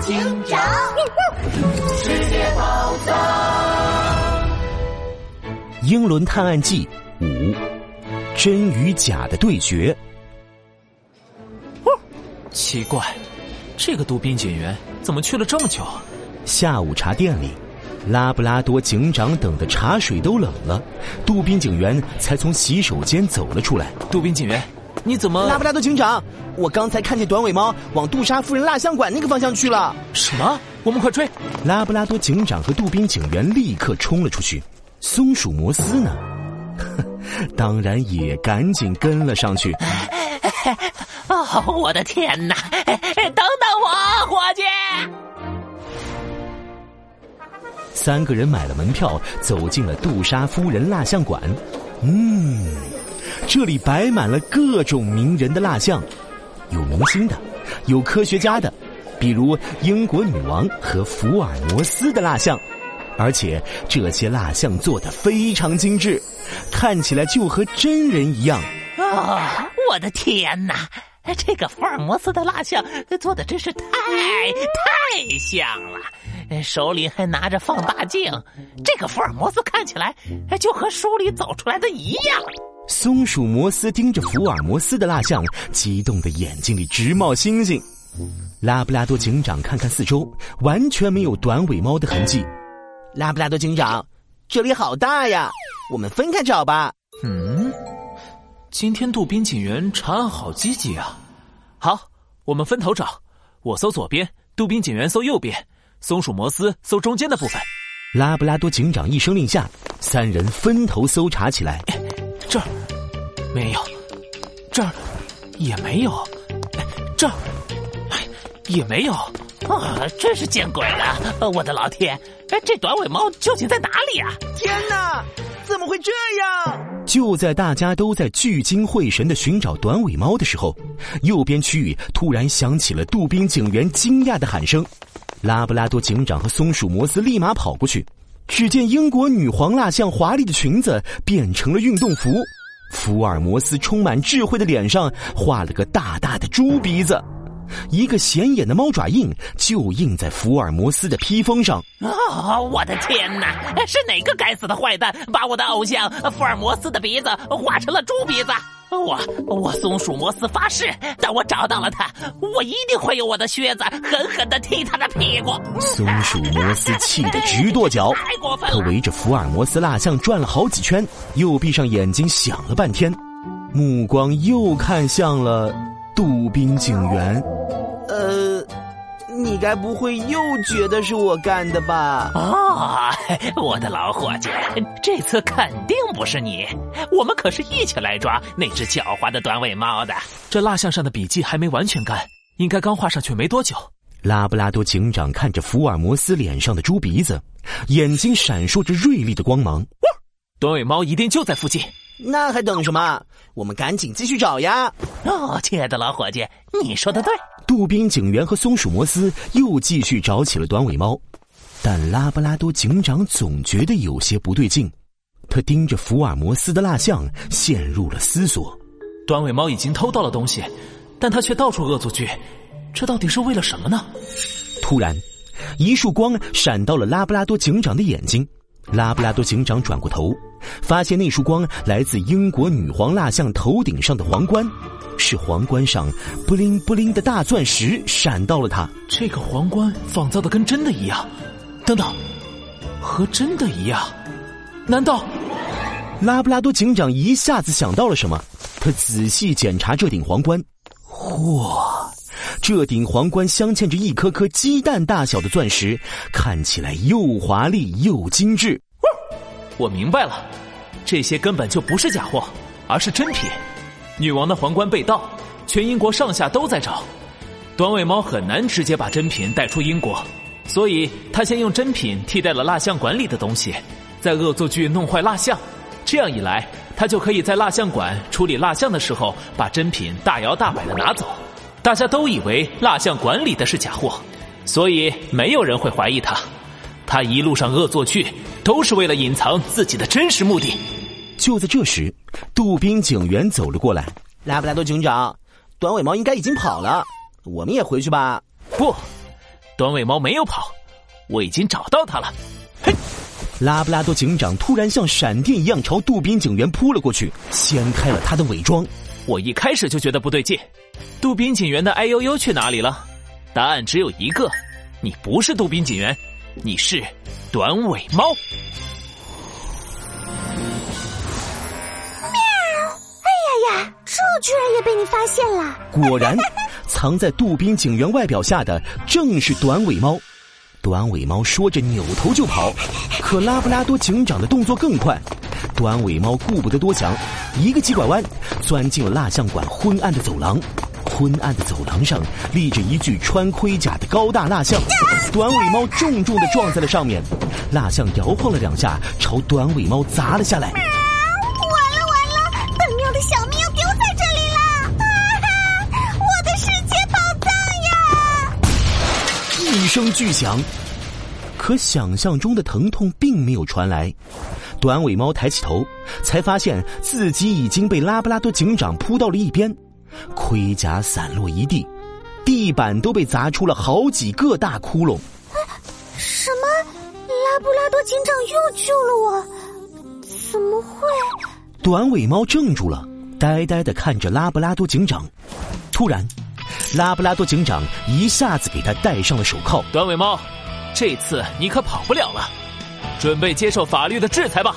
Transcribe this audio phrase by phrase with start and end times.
[0.00, 0.16] 警
[0.46, 0.58] 长，
[2.02, 3.14] 世界宝藏，
[5.86, 6.88] 《英伦探案记》
[7.24, 7.54] 五，
[8.34, 9.94] 真与假的对决。
[11.84, 11.92] 哦
[12.50, 13.14] 奇怪，
[13.76, 15.86] 这个杜宾警员怎么去了这么久？
[16.46, 17.50] 下午茶店里，
[18.08, 20.82] 拉布拉多警长等的茶水都冷了，
[21.26, 23.92] 杜宾警员才从洗手间走了出来。
[24.10, 24.62] 杜宾警员，
[25.04, 25.46] 你怎么？
[25.46, 26.22] 拉布拉多警长，
[26.56, 29.94] 我刚才看见短尾猫往杜莎夫人蜡像馆那个方向去了。
[30.12, 30.60] 什么？
[30.82, 31.28] 我们快追！
[31.64, 34.62] 拉布拉多警长和杜宾警员立刻冲了出去。
[35.00, 36.10] 松鼠摩斯呢？
[37.56, 39.74] 当然也赶紧跟了上去。
[41.28, 42.54] 哦，我的天哪！
[42.84, 43.46] 等等
[43.84, 44.62] 我，伙计！
[47.94, 51.40] 三个人买了门票，走进了杜莎夫人蜡像馆。
[52.02, 52.74] 嗯，
[53.46, 56.02] 这里摆满了各种名人的蜡像，
[56.70, 57.36] 有明星的，
[57.86, 58.72] 有科学家的，
[59.18, 62.58] 比如英国女王和福尔摩斯的蜡像。
[63.18, 66.20] 而且这些蜡像做的非常精致，
[66.72, 68.60] 看起来就和真人一样。
[68.96, 70.88] 啊，我的天哪！
[71.36, 72.82] 这个福尔摩斯的蜡像
[73.20, 78.32] 做的真是太太像了，手里还拿着放大镜。
[78.82, 80.14] 这个福尔摩斯看起来
[80.58, 82.40] 就和书里走出来的一样。
[82.90, 87.80] 松鼠摩斯盯着福尔摩斯的蜡像，激动的眼睛里直冒星星。
[88.58, 90.28] 拉布拉多警长看看四周，
[90.62, 92.44] 完全没有短尾猫的痕迹。
[93.14, 94.04] 拉布拉多警长，
[94.48, 95.48] 这里好大呀，
[95.92, 96.92] 我们分开找吧。
[97.22, 97.72] 嗯。
[98.72, 101.16] 今天杜宾警员查案好积极啊！
[101.78, 102.00] 好，
[102.44, 103.20] 我们分头找，
[103.62, 105.56] 我搜左边，杜宾警员搜右边，
[106.00, 107.60] 松鼠摩斯搜中间的部分。
[108.14, 111.80] 拉布拉多警长一声令下，三人分头搜查起来。
[113.54, 113.80] 没有，
[114.70, 114.90] 这儿
[115.58, 116.12] 也没有，
[117.16, 117.32] 这儿
[118.68, 119.12] 也没有。
[119.68, 121.50] 啊，真是见鬼了！
[121.52, 122.18] 我的老天，
[122.64, 124.32] 这短尾猫究竟在哪里啊？
[124.56, 125.24] 天哪，
[125.64, 127.04] 怎么会这样？
[127.06, 130.76] 就在大家都在聚精会神的寻找短尾猫的时候，
[131.22, 134.84] 右边区域突然响起了杜宾警员惊讶的喊声。
[135.40, 138.04] 拉布拉多警长和松鼠摩斯立马跑过去，
[138.48, 142.30] 只见英国女皇蜡像华丽的裙子变成了运动服，
[142.90, 147.18] 福尔摩斯充满智慧的脸上画了个大大的猪鼻子。
[147.88, 151.80] 一个显眼的猫爪印就印在福尔摩斯的披风上。
[152.00, 152.60] 啊！
[152.60, 153.74] 我的天哪！
[153.86, 158.50] 是哪个该死的坏蛋把我的偶像福尔摩斯的鼻子画成了猪鼻子？
[158.98, 160.84] 我我松鼠摩斯发誓，
[161.18, 165.52] 等我找到了他，我一定会用我的靴子狠狠的踢他的屁股。
[165.80, 168.76] 松鼠摩斯气得直跺脚， 太过分了！
[168.76, 173.14] 他围着福尔摩斯蜡像转了好几圈，又闭上眼睛想了半天，
[173.72, 175.74] 目光又看向了
[176.14, 177.42] 杜宾警员。
[179.40, 182.30] 呃，你该不会又觉得是我干的吧？
[182.34, 183.10] 啊，
[183.56, 184.50] 我的老伙计，
[185.02, 186.66] 这次肯定不是你。
[187.10, 190.14] 我们可是一起来抓那只狡猾的短尾猫的。
[190.50, 192.18] 这蜡像上的笔记还没完全干，
[192.58, 193.74] 应该刚画上去没多久。
[194.22, 197.40] 拉布拉多警长看着福尔摩斯脸上的猪鼻子，
[197.88, 199.84] 眼睛闪烁着锐利的光芒。
[200.58, 201.82] 短尾猫一定就在附近。
[202.22, 203.22] 那还等什么？
[203.54, 204.92] 我们赶紧继续找呀！
[205.24, 206.46] 哦，亲爱的老伙计，
[206.82, 207.32] 你说的对。
[207.70, 211.16] 杜宾警员和松鼠摩斯又继续找起了短尾猫，
[211.84, 214.90] 但拉布拉多警长总觉得有些不对劲。
[215.48, 218.76] 他盯着福尔摩斯的蜡像，陷入了思索。
[219.24, 220.64] 短尾猫已经偷到了东西，
[221.20, 222.28] 但他却到处恶作剧，
[222.92, 224.04] 这到底是为了什么呢？
[224.82, 225.16] 突然，
[225.78, 228.44] 一束光闪到了拉布拉多警长的眼睛。
[228.90, 230.34] 拉布拉多警长转过头，
[230.82, 234.68] 发现那束光来自英国女皇蜡像头顶上的皇冠。
[235.18, 236.10] 是皇冠上
[236.46, 238.88] 布灵布灵的大钻石闪到了他。
[239.06, 241.28] 这个皇冠仿造的跟真的一样。
[241.84, 242.06] 等等，
[243.00, 244.00] 和真的一样？
[244.86, 245.24] 难道？
[246.20, 248.42] 拉布拉多警长一下子想到了什么，
[248.80, 250.62] 他仔细检查这顶皇冠。
[251.06, 251.76] 嚯，
[252.62, 255.98] 这顶皇冠镶嵌着一颗颗鸡蛋大小的钻石，
[256.32, 258.80] 看起来又华丽又精致。
[259.80, 260.44] 我明白了，
[261.06, 262.44] 这些根本就不是假货，
[262.86, 263.50] 而是真品。
[264.18, 265.22] 女王的皇冠被盗，
[265.66, 267.02] 全英国上下都在找。
[267.78, 270.22] 短尾猫很难直接把真品带出英国，
[270.66, 273.74] 所以他先用真品替代了蜡像馆里的东西，
[274.20, 275.58] 再恶作剧弄坏蜡像。
[276.04, 281.26] 这样一来，他就可以在蜡像馆处理蜡像的时候，把真品大摇大摆的拿走。
[281.82, 284.20] 大家都以为蜡像馆里的是假货，
[284.66, 286.36] 所以没有人会怀疑他。
[287.10, 288.24] 他一路上恶作剧，
[288.62, 290.72] 都是为了隐藏自己的真实目的。
[291.36, 292.14] 就在这时，
[292.54, 294.06] 杜宾警员走了过来。
[294.44, 295.36] 拉布拉多警长，
[295.80, 297.02] 短尾猫应该已经跑了，
[297.42, 298.40] 我们也回去吧。
[298.78, 298.94] 不，
[299.76, 300.70] 短尾猫没有跑，
[301.28, 302.32] 我已经找到它了。
[302.80, 302.94] 嘿，
[303.58, 308.86] 拉布拉多警长突然像闪电一样朝杜宾警员扑了过去，掀开了他的伪装。
[309.26, 310.56] 我一开始就觉得不对劲，
[311.20, 313.04] 杜宾警员的哎呦呦去哪里了？
[313.52, 314.48] 答案只有一个，
[315.00, 316.16] 你不是杜宾警员，
[316.62, 317.02] 你是
[317.50, 318.22] 短尾猫。
[322.30, 322.40] 喵！
[323.22, 325.78] 哎呀呀这居然也被你发现了！
[325.90, 326.36] 果然，
[326.86, 330.18] 藏在杜宾警员外表下的正是短尾猫。
[330.82, 332.72] 短尾猫说着扭头就跑，
[333.22, 335.18] 可拉布拉多警长的动作更快。
[335.74, 337.14] 短尾猫顾不得多想，
[337.58, 338.22] 一个急拐弯，
[338.60, 340.60] 钻进了蜡像馆昏暗的走廊。
[341.20, 342.18] 昏暗的走廊上
[342.50, 344.80] 立着一具穿盔甲的高大蜡像，
[345.30, 347.22] 短尾猫重重的撞在了上面，
[347.70, 350.72] 蜡像摇晃了两下，朝短尾猫砸了下来。
[359.74, 360.58] 一声巨响，
[361.58, 364.10] 可想象中的疼痛并没有传来。
[364.80, 365.84] 短尾猫抬起头，
[366.22, 369.74] 才发现自己已经被拉布拉多警长扑到了一边，
[370.34, 371.86] 盔甲散落一地，
[372.44, 375.18] 地板都被砸出了好几个大窟窿。
[376.16, 376.66] 什么？
[377.28, 380.22] 拉布拉多警长又救了我？
[380.22, 381.06] 怎么会？
[381.82, 383.06] 短尾猫怔住了，
[383.38, 385.24] 呆呆的看着拉布拉多警长。
[385.92, 386.26] 突然。
[386.96, 389.84] 拉布拉多警长一下子给他戴上了手铐。
[389.92, 390.36] 短尾猫，
[390.92, 392.48] 这次你可跑不了了，
[393.20, 394.74] 准备接受法律的制裁吧。